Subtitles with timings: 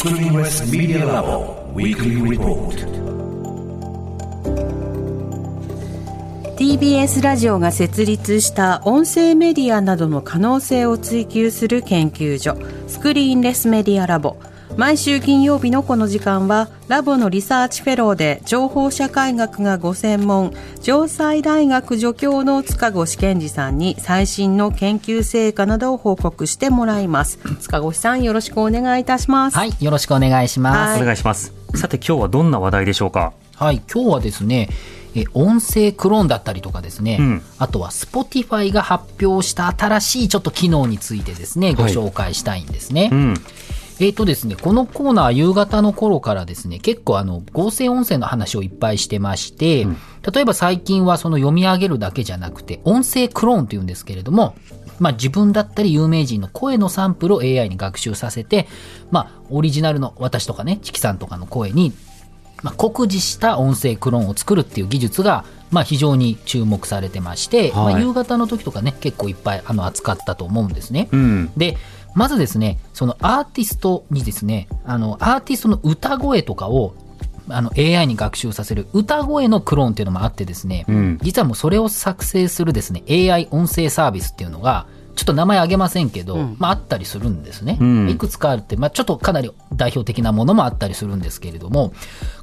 [0.00, 1.56] Screenless Media Lab
[6.56, 12.56] TBS ラジオが設立した音声メディアなどの可能性を追求する研究所
[12.88, 14.38] Screenless Media Lab。
[14.76, 30.90] 毎週金曜日のこの時間はラボのリサーチフェローで情報社会学がご専門城西大学助教の塚越健司さんに最新の研究成果などを報告してもらいます塚越さんよろしくお願いいたしますはい、よろしくお願いします。
[30.92, 31.52] はいお願いします。
[31.74, 33.32] さて今日はどんな話題でしょうか？
[33.54, 34.70] はい、今日はですね、
[35.14, 43.10] え音声クローンだったりとかですね、うんあとは Spotify が発表した新しいちょっと機能についてですね、ご紹介したいんですね。
[43.12, 43.34] うん。
[44.00, 49.86] えーとですね、このコーナー夕方の頃からですね、結構あの、合成音声の話をいっぱいしてまして、
[50.32, 54.54] 例えば最近はその読み上げるだけじゃなくて、音声クローンというんですけれども、
[54.98, 58.68] まあ自分だったり有名人の声のサンプルを AI に学習させて、
[59.10, 61.92] まあオリジナルの私とかね、チキさんとかの声に、
[62.62, 71.08] まあ、酷似した音声クローンを作るっていう技術が、まあ、非常に注目されてまして、はいまあ、夕方の時とかね結構いっぱいあの扱ったと思うんですね。
[71.12, 71.52] うん。
[71.56, 71.76] で
[72.14, 76.94] まずですねそのアーティストにですねあのアーティストの歌声とかを
[77.48, 81.18] あの AI に学習させる歌声のクローンっていうのもあってですね、うん。
[81.22, 88.08] 実はもうそれを作成するですね AI 音声サービスっていうのがちょっと名前挙げませんけど、まあ、あったりするんですね、うん。
[88.08, 91.92] いくつかあるって、まあ、ちょっとかなり代表的なものもあったりするんですけれども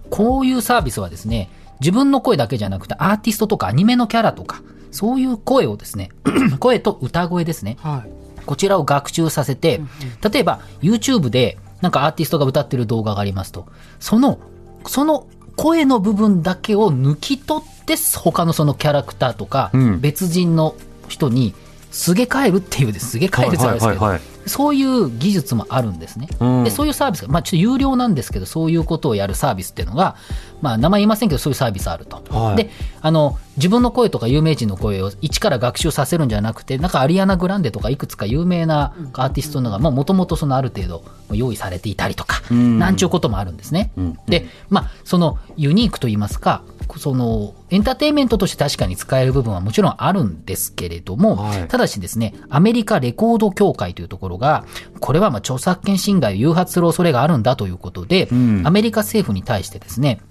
[0.10, 6.10] こういうサービスはですね自分の声だけじゃなくてアーティストとかアニメのキャラとかそういう声をですね
[6.60, 7.78] 声と歌声ですね。
[7.82, 8.17] はい
[8.48, 9.82] こちらを学習させて、
[10.32, 13.68] 例えば YouTube でなんかアーティストが歌ってる動画がありますと、
[14.00, 14.40] その、
[14.88, 20.02] その声の部分だけを抜き取って、他のそのキャラクターとか、うん。
[20.02, 20.76] 別人の
[21.08, 21.54] 人に
[21.98, 24.50] すげ替えるっていうです、すげ替えるって言うんですけど、はいはいはいはい。
[24.50, 26.30] そういう技術もあるんですね。
[26.40, 26.64] うん。
[26.64, 30.16] で、そういうサービスが、まあちょっと有料なんですけど、そういうことをやるサービスっていうのが、
[30.62, 32.22] まあ名前言いませんけど、そういうサービスあると。
[32.30, 32.56] はい。
[32.56, 32.70] で、
[33.02, 42.78] あの、自分の声とか有名人の声を一から学習させるんじゃなくて、なんかアリアナ・グランデとかいくつか有名なアーティストのが、もともとそのある程度用意されていたりとか、ん。
[42.78, 43.92] なんちゅうこともあるんですね。
[43.98, 44.20] うん。
[44.28, 46.62] で、まあ、そのユニークといいますか、
[46.98, 51.68] そのエンターテインメントとして確かに使える部分はもちろんあるんですけれども、はい。
[51.68, 54.66] ただしですね、アメリカレコード協会というところが、
[55.00, 58.66] これはまあ著作権侵害を誘発する恐れがあるんだということで、ん。
[58.66, 60.22] アメリカ政府に対してですね、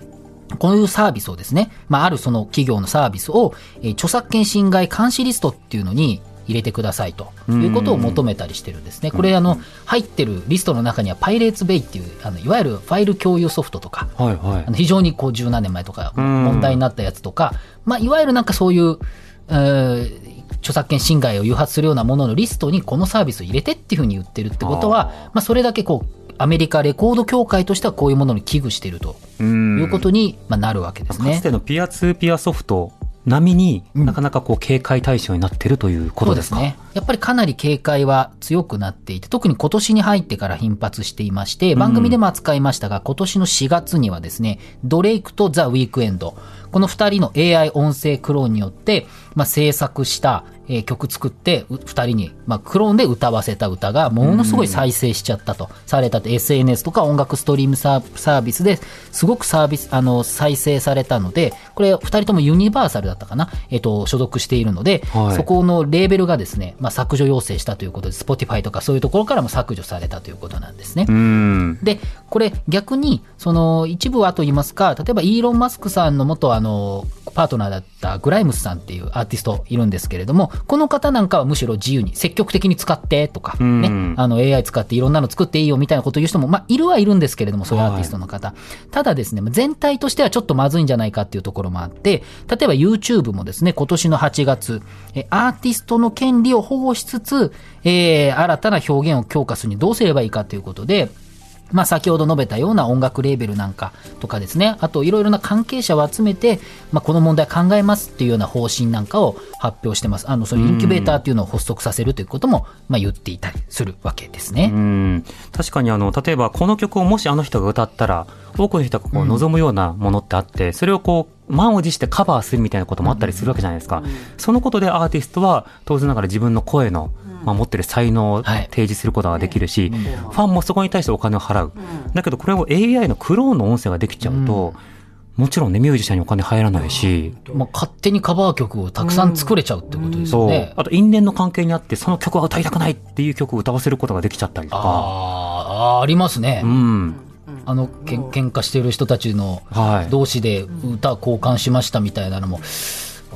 [0.58, 9.10] こういうサービスをですね、まあ、あるその企業のサービスを、えー著作権侵害監視リストっていうのに入れてくださいということを求めたりしてるんですね。
[9.10, 14.64] これ、あの、入ってるリストの中には、パイレーツベイっていう、あの、いわゆるファイル共有ソフトとか、はいはい。
[14.66, 16.44] あの非常にこう十何年前とかん。
[16.44, 17.52] 問題になったやつとか、
[17.84, 18.98] まあ、いわゆるなんかそういう、
[19.48, 31.34] えー著作権侵害を誘発するようなもののリストにこのサービスを入れてっていうふうに言ってるってことは、まあ、それだけこう、アメリカレコード協会としてはこういうものに危惧しているとうんいうことにまあなるわけですね。
[31.34, 31.42] かつ。
[31.42, 32.92] てのピアツーピアソフト
[33.26, 36.56] 並みになかなかこう警戒対象になってるということですか。
[36.56, 36.86] そうですね。
[36.94, 46.36] やっぱりかなり警戒は強くなっていて、特に今年に入ってから頻発していまして、番組でも扱いましたが、今年の4月にはですね、ドレイクとザ・ウィークエンド、
[46.70, 58.78] この2人の AI 音声クローンによって、まあ、制作した、えー曲作って、う2人に、まあ、クローンで歌わせた歌がものすごい再生しちゃったと、されたと、SNS とか音楽ストリームサーサービスで
[59.12, 65.36] すごくサービス、あの、再生されたので、これ2人ともユニバーサルだったかな、えっ、と、所属しているので、はい。
[65.36, 71.06] そこのレーベルがですね、まあ、削除要請したということで、Spotify とかそういうところからも削除されたということなんですね。
[71.08, 71.78] うん。
[71.82, 77.06] で、これ逆に、その一部はと言いますか、例えばイーロン・マスクさんの元あの、
[77.36, 88.54] パートナーだったグライムスさんっていうアーティストいるんですけれども、この方なんかはむしろ自由に積極的に使ってとか、うんね、あの AI 使っていろんなの作っていいよみたいなことを言う人も、まあ、いるはいるんですけれども、そういうアーティストの方。
[88.90, 94.82] ただですね、全体としてはちょっとまずいんじゃないかっていうところもあって、例えば YouTube もですね、今年の8月、
[95.14, 97.52] えアーティストの権利を保護しつつ、
[97.84, 101.10] えー新たな表現を強化するにどうすればいいかということで、
[101.72, 106.60] まあ、先ほど述べたような音楽レーベルなんかとかですね、あといろいろな関係者を集めて、
[106.92, 110.30] まあ、この問題考えますっていうような方針なんかを発表してます。
[110.30, 114.70] あの、そのインキュベーターっていうのを発足させるということも、まあ、言っていたりするわけですね。
[114.72, 118.26] うん確かにあの例えばこの曲をもしあの人が歌ったら
[118.56, 124.02] 多くの人がこう望むようなものってあって、それをこう満を持してカバーするみたいなこともあったりするわけじゃないですか、
[124.36, 127.12] そのことでアーティストは当然ながら自分の声の、
[127.44, 128.64] まあ、持ってる才能をはい。
[128.70, 131.72] 提示することができるし、ファンもそこに対してお金を払う、
[132.14, 134.74] だけどこれを AI のクローンの音声ができちゃうと、
[135.36, 140.42] もちろんねミュージシャンにお金入らないし、まあ、勝手にカバー曲をたくさん作れちゃうってことですそう。
[140.44, 140.72] よね。
[140.76, 144.82] あと因縁の関係にあってその曲は歌いたくないっていう曲を歌わせることができちゃったりとか。
[144.82, 146.62] ああーありますね。
[146.64, 147.16] うん。
[147.66, 150.10] あの、けん喧嘩してる人たちのはい。
[150.10, 152.60] 同士で歌交換しましたみたいなのも、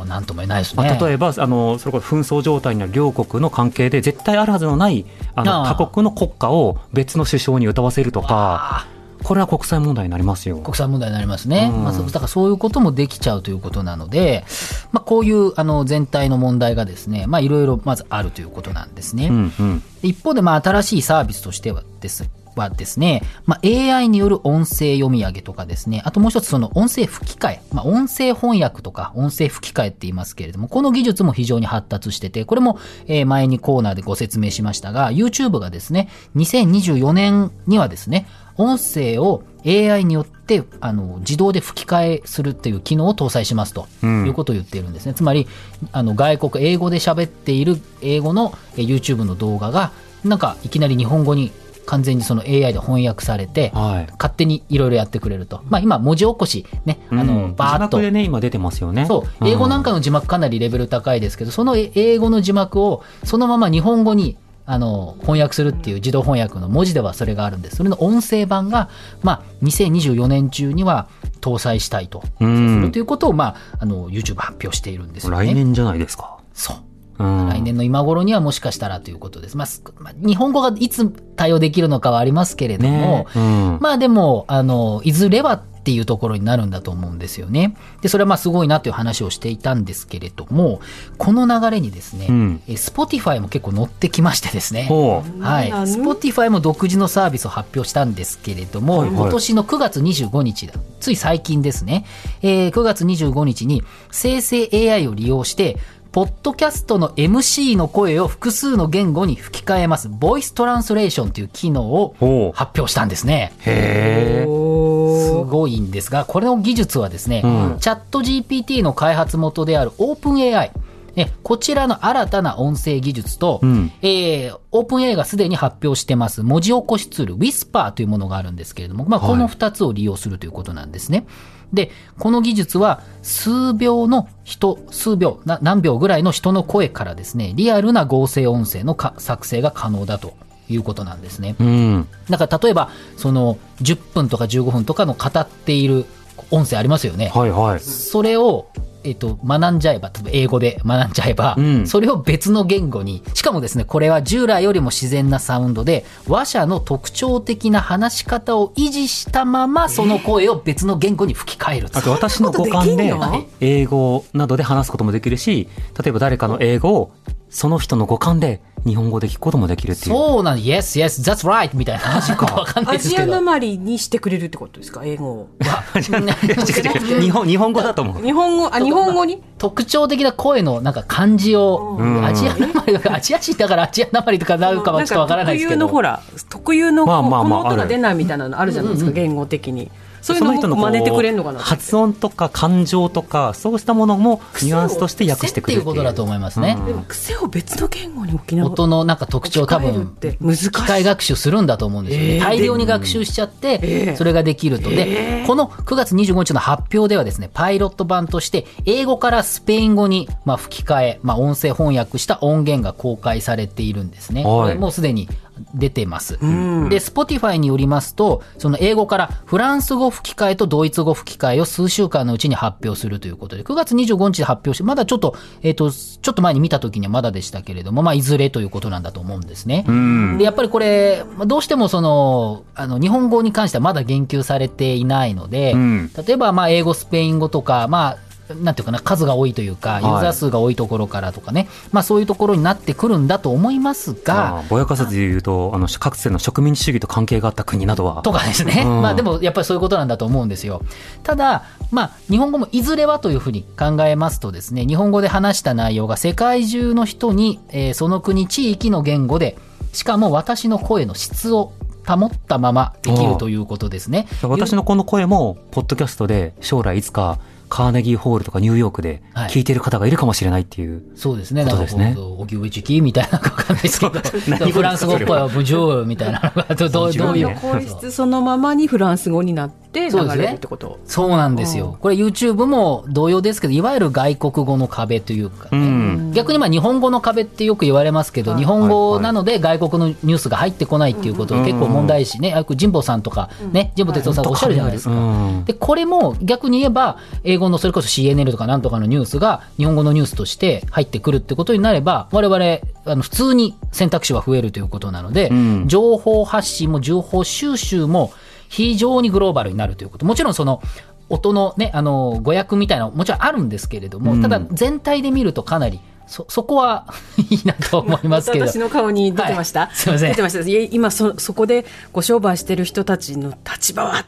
[0.07, 0.83] なんとも言えないですね。
[0.83, 5.05] まあ、例えばあのそれこそ紛争状態にある両国の関係で絶対あるはずのない
[5.35, 8.87] あの他国の国歌を別の首相に歌わせるとか
[9.23, 10.59] これは国際問題になりますよ。
[10.59, 11.71] 国際問題になりますね。
[11.73, 14.45] うんまあ、そうだからそういうこともできちゃうということなので、
[14.93, 19.29] まあ、こういうあの全体の問題がですね、まあ、いろいろまずあるということなんですね。
[19.29, 22.31] うんうんで一方で、まあ、新しいサービスとしてはです。
[22.61, 38.27] はですね、まあ、AI による音声読み上げとかですね、あともう一つその音声吹き替え、まあ、音声翻訳とか音声吹き替えって言いますけれども、この技術も非常に発達してて、これも、えー前にコーナーでご説明しましたが、YouTube がですね、2024年にはですね、
[38.57, 45.15] 音声を AI によってあの自動で吹き替えするっていう機能を搭載しますとうんいうことを言っているんですね。
[45.15, 45.47] つまり
[45.93, 49.93] あの外国英語で喋っている英語のえー YouTube の動画が
[50.25, 51.53] なんかいきなり日本語に
[51.87, 55.63] 完全にその AI で翻訳されて、はい勝手にいろいろやってくれると。
[55.69, 59.07] まあ今文字起こしね、あの、うんバーッと字幕でね今出てますよね。
[59.07, 64.37] そう、英語なんかの字幕かなりレベル高いですけど、その英語の字幕をそのまま日本語に
[64.67, 67.77] あの翻訳するっていう自動翻訳の文字ではそれがあるんです。
[67.77, 68.89] それの音声版が、
[69.23, 71.09] まあ、2024年中には
[71.41, 75.47] 搭載したいと、うんするということを、まあ、あの YouTube 発表しているんですよね。
[75.47, 76.39] 来年じゃないですか。
[76.55, 76.77] そう。
[77.21, 79.57] うん来年の今頃にはもしかしたらということです。
[79.57, 87.75] まあ、すまあ日本語がいつ対応できるのかはありますけれども、ねうんまあでも、あの、いずれはっていうところになるんだと思うんですよね。
[88.03, 90.81] で、それはまあすごいなという話をしていたんですけれども、
[91.17, 94.85] この流れにですね、うんえ Spotify も結構乗ってきましてですね。
[94.85, 95.71] ほはい。
[95.71, 100.75] なの Spotify も独自のサービスを発表したんですけれども、はいはい今年の9月25日だ。
[101.01, 102.05] つい最近ですね。
[102.43, 105.79] えー9月25日に生成 AI を利用して、
[106.13, 113.53] ポッドキャストの MC の声を複数の言語に吹き替えます、ボイストランスレーションという機能を発表したんですね。
[113.59, 113.63] う。
[113.71, 114.45] へえ。
[114.45, 120.73] すごいんですが、これの技術はですね、うんチャット GPT の開発元である OpenAI、
[121.21, 131.27] ね、こちらの新たな音声技術と、うんえー、OpenAI がすでに発表してます文字起こしツール Whisper というものがあるんですけれども、まあ、はいこの2つを利用するということなんですね。
[131.73, 140.35] で、この技術は数秒の人、数秒、な何秒ぐらいの人の声からですね、リアルな合成音声のか作成が可能だと
[140.69, 141.55] いうことなんですね。
[141.61, 142.09] うん。
[142.29, 146.07] だから例えば、その10分とか15分とかの語っている
[146.51, 147.31] 音声ありますよね。
[147.35, 147.81] はいはい。
[147.81, 148.67] それを、
[149.05, 151.87] えっと、学んじゃえば、例えば英語で学んじゃえば、うん。
[151.87, 161.99] それを別の言語に、しかもですね、これは従来よりも自然なサウンドで、話者の特徴的な話し方を維持したまま、その声を別の言語に吹き替えると。
[161.99, 163.15] あと私の五感で
[163.61, 165.69] 英語などで話すこともできるし、
[166.03, 167.13] 例えば誰かの英語を
[167.51, 170.07] その人の五感で日本語で聞くこともできるっていう。
[170.17, 170.99] そうなんです。
[170.99, 171.77] Yes, yes, that's right!
[171.77, 173.33] みたいな話かわかんないアジアですけど。
[173.33, 175.03] なまりにしてくれるってことですか？
[175.05, 175.49] 英語を
[175.97, 178.23] 違う違う日本日本語だと思う。
[178.23, 179.43] 日本語あ日本語に？
[179.59, 185.81] 特徴的な声のなんか漢字を、うんアジアなまり、アジア人だからアジアなまりとかなるかはちょっとわからないですけど。
[185.81, 189.91] 特有のほら特有のまあまあまあこの音が出ないみたいなのあるじゃないですか言語的に
[190.23, 196.77] そういうのをこう真似てくれるのかな発音とか感情とかそうしたものもニュアンスとして訳してくれる癖っていうことだと思いますね。
[196.87, 200.71] でも癖を別の言語に置きな音のなんか特徴多分って難しい。
[200.71, 202.41] 機械学習するんだと思うんですよね、えー。
[202.41, 204.17] 大量に学習しちゃって、えー。
[204.17, 204.91] それができると。
[204.91, 214.53] で、この9月25日の発表ではですねパイロット版として英語からスペイン語にまあ吹き替え、まあ、音声翻訳した音源が公開されているんですね、はい。
[214.53, 215.29] これもうすでに
[215.75, 229.85] 出てます、で Spotify によりますとその英語からフランス語吹き替えとドイツ語吹き替えを数週間のうちに発表するということで9月25日で発表してまだちょっと,、えー、とちょっと前に見た時にはまだでしたけれども、まあ、いずれということなんだと思うんですね。
[229.87, 230.39] うん。
[230.39, 248.23] でやっぱりこれ、まあどうしてもそのあの日本語に関してはまだ言及されていないので、うん例えばまあ英語、スペイン語とか、まあ、なんていうかな、数が多いというか、ユーザー数が多いところからとかね、まあそういうところになってくるんだと思いますまが、あ、ぼやかさず言うと、あの、かつての植民地主義と関係があった国などは。
[248.23, 250.83] とかですね、うんまあでもやっぱりそういうことなんだと思うんですよ。
[251.23, 259.59] ただ、まあ日本語もいずれはというふうに考えますとですね、日本語で話した内容が世界中の人に、えーその国地域の言語で、
[259.93, 261.73] しかも私の声の質を
[262.07, 264.27] 保ったままできるということですね。
[264.43, 267.39] 私のこの声も、ポッドキャストで将来いつか、
[267.71, 271.03] カーネギーホールとかニューヨークではい聞いてる方がいるかもしれないっていう。
[271.15, 271.65] そうですね。
[271.65, 280.99] ことですねおぎゅうちきみたいなのかわかんないですけど、 フランス語っぽいはブジョーみたいなのが、どどうどういうそのままにフランス語になってて流れるってこと？
[281.05, 281.99] そうなんですよ。
[282.01, 285.69] これ YouTube も同様ですけど、いわゆる外国語の壁というか、ね。
[285.73, 286.33] うん。
[286.33, 288.61] 逆にまあ日本語の壁ってよく言われますけど、はい。
[288.61, 291.65] 日本語なので外国のニュースが入ってこないっていうことうん。
[291.65, 295.11] 結構問題視ね、あ神保さんとかね、神保哲夫さんがおっしゃるじゃないですか。
[295.11, 295.65] うん。
[295.65, 305.89] で、これも逆に言えば、英語のそれこそ CNN とかなんとかのニュースが日本語のニュースとして入ってくるってことになれば、我々、あの、普通に選択肢は増えるということなので、うん。
[305.89, 308.33] 情報発信も情報収集も
[308.71, 310.25] 非常にグローバルになるということ。
[310.25, 310.81] もちろんその、
[311.29, 314.43] 音のね、あの、語訳みたいなのもちろんあるんですけれども、うん。
[314.43, 317.07] ただ全体で見るとかなり、そ、そこは
[317.51, 318.67] いいなと思いますけど。
[318.67, 319.95] 私の顔に出てました、はい。
[319.95, 320.31] すいません。
[320.31, 320.61] 出てました。
[320.95, 324.25] 今そそこでご商売してる人たちの立場は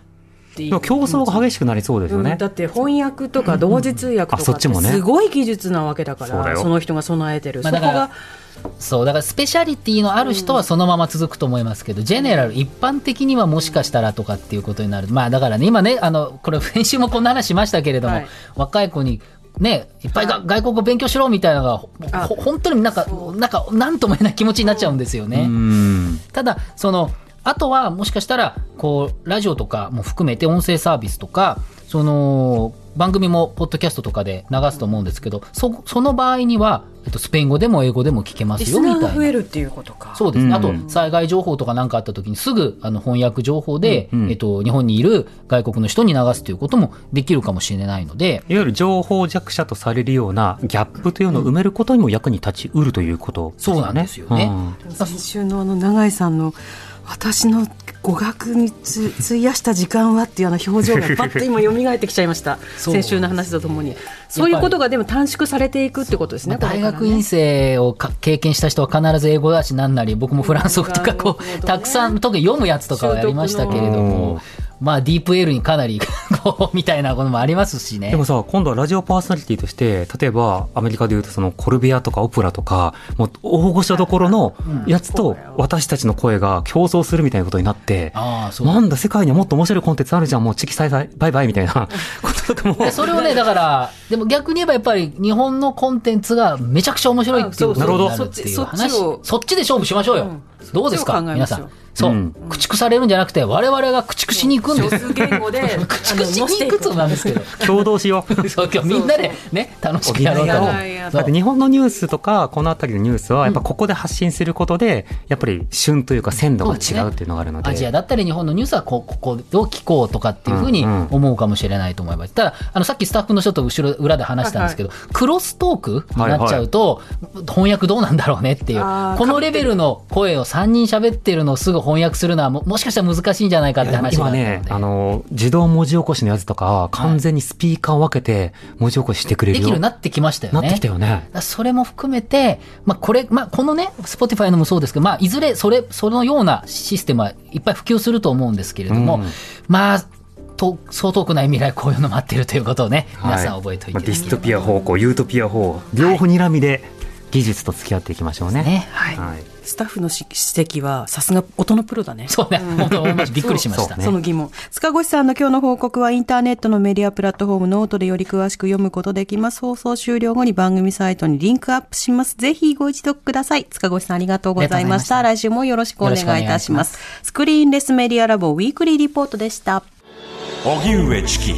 [0.53, 0.81] っていう。
[0.81, 2.33] 競争が激しくなりそうですよね。
[2.33, 4.91] うん、だって翻訳とか同時通訳あとかってそっちもね。
[4.91, 6.65] すごい技術なわけだから、そうだよ。
[6.69, 8.43] の人が備えてる、まあだからそこが
[8.79, 15.09] そう、だからスペシャリティのある人はそのまま続くと思いますけど、ジェネラル、一般的にはもしかしたらとかっていうことになる。
[15.09, 18.27] まあだからね、今ね、あの、これ先週もこんな話しましたけれども、はい。
[18.55, 19.21] 若い子に、
[19.59, 23.07] ね、いっぱいが、外国語勉強しろみたいなのが、本当になんか、
[23.37, 25.47] なんか、なんとも言えない気持ちになっちゃうんですよね。
[25.49, 26.21] うん。
[26.33, 27.11] ただ、その、
[27.45, 31.59] あとはもしかしたら、こう、ラジオとかも含めて音声サービスとか、
[31.89, 39.09] その、番組もポッドキャストとかで流すと思うんですけど、そ、その場合には、えっと、スペイン語でも英語でも聞けますよ、みたいな。
[39.09, 40.51] が増えるっていうことかそうですね。
[40.51, 53.81] うんあと、災害情報とか何かあった時にすぐ、あの、翻訳情報で、うんえっと、日本にいる外国の人に流すということもできるかもしれないので、いわゆる情報弱者とされるようなギャップというのを埋めることにも役に立ちうるということですよね。
[53.81, 54.53] そうなんですよね
[54.85, 56.55] うん先週のあの永井さんの
[57.13, 57.67] 私の
[58.01, 62.59] 語学につ費やした時間はっていうあの表情がパッと今蘇ってきちゃいました。
[62.79, 63.95] 先週の話とともに。
[64.29, 71.61] そういうことがでも短縮されていくってことですねまあ大学院生をか経験した人は必ず英語だしなんなり、僕もフランス語とかこう、ね。
[71.65, 74.41] たくさん、特に読むやつとかはやりましたけれどうんも、
[74.83, 76.01] まあ、ディープエールにかなり、
[76.43, 78.11] こう、みたいなこともありますしね。
[78.11, 84.55] でもさ、今度はラジオパーソナリティとして、例えばアメリカでいうとそのコルビアとかオプラとか、もう大御所どころの
[84.87, 88.67] やつと私たちの声が競争するみたいなことになって、ああ、そう。
[88.67, 91.73] なんだ世界にはもっと面白いコンテンツあるじゃん、もうチキサイサイバイバイみたいな
[92.21, 92.75] こととかも。
[92.77, 98.91] でそれをね、だから、でも逆に言えばやっぱり日本のコンテンツがめちゃくちゃ面白いっていうことになるっていうそっ話。
[98.91, 100.25] ちをそっちで勝負しましょうよ。
[100.25, 101.21] うんどうですか？
[101.21, 101.71] 皆さん。
[101.95, 102.33] そう、うん。
[102.49, 104.99] 駆逐されるんじゃなくて、我々が駆逐しに行くんです。
[104.99, 107.43] 少数言語で駆逐しに行くとなんですけど。
[107.67, 108.35] 共同しよう。
[108.49, 110.55] そう、今日みんなでね、楽しくやろうと。
[110.55, 117.69] だって日本のニュースとか、このあたりのニュースは、やっぱここで発信することで、やっぱり旬というか鮮度が違うっていうのがあるので。
[117.69, 121.09] アジアだったり日本のニュースはこここを聞こうとかっていうふうにうんうん。
[121.11, 122.33] 思うかもしれないと思います。
[122.33, 127.03] ただ、あの、さっきスタッフの人と後ろ、裏で話したんですけど、クロストークになっちゃうと、
[127.51, 128.81] 翻訳どうなんだろうねっていう。
[128.81, 134.29] このレベルの声を3人喋ってるのをすぐ翻訳するのはも、もしかしたら難しいんじゃないかって話が。
[134.29, 139.61] 今ね、あの、自動文字起こしのやつとか、完全にスピーカーを分けて文字起こししてくれるよ。
[139.61, 140.61] できるようになってきましたよね。
[140.61, 141.31] なってきたよね。
[141.41, 149.25] それも含めて、まあ、これ、まあ、このね、Spotify のもそうですけど、まあ、いずれ、それ、そのようなシステムはいっぱい普及すると思うんですけれども、うん
[149.69, 150.05] まあ、
[150.59, 156.85] と、そう遠くない未来、こういうの待ってるということをね、皆さん覚えておいてまあいただければディストピア方向、ユートピア方向、両方睨みで
[157.33, 158.63] 技術と付き合っていきましょうね。
[158.63, 158.89] ね。
[158.93, 159.43] はいはい。
[159.65, 163.89] スタッフのし指摘はさすが音のプロだねそうね、本当、びっくりしました。
[163.91, 164.51] そうねその疑問。
[164.71, 169.61] 塚越さんの今日の報告はインターネットのメディアプラットフォームノートでより詳しく読むことできます。
[169.61, 172.37] 放送終了後に番組サイトにリンクアップします。
[172.37, 173.65] ぜひご一読ください。
[173.65, 175.07] 塚越さんありがとうございました。
[175.07, 176.99] した来週もよろしくお願いいたしよろしくお願いします。
[177.23, 179.83] Screenless Media Lab ウィークリーリポートでした。
[180.65, 181.55] 荻上チキ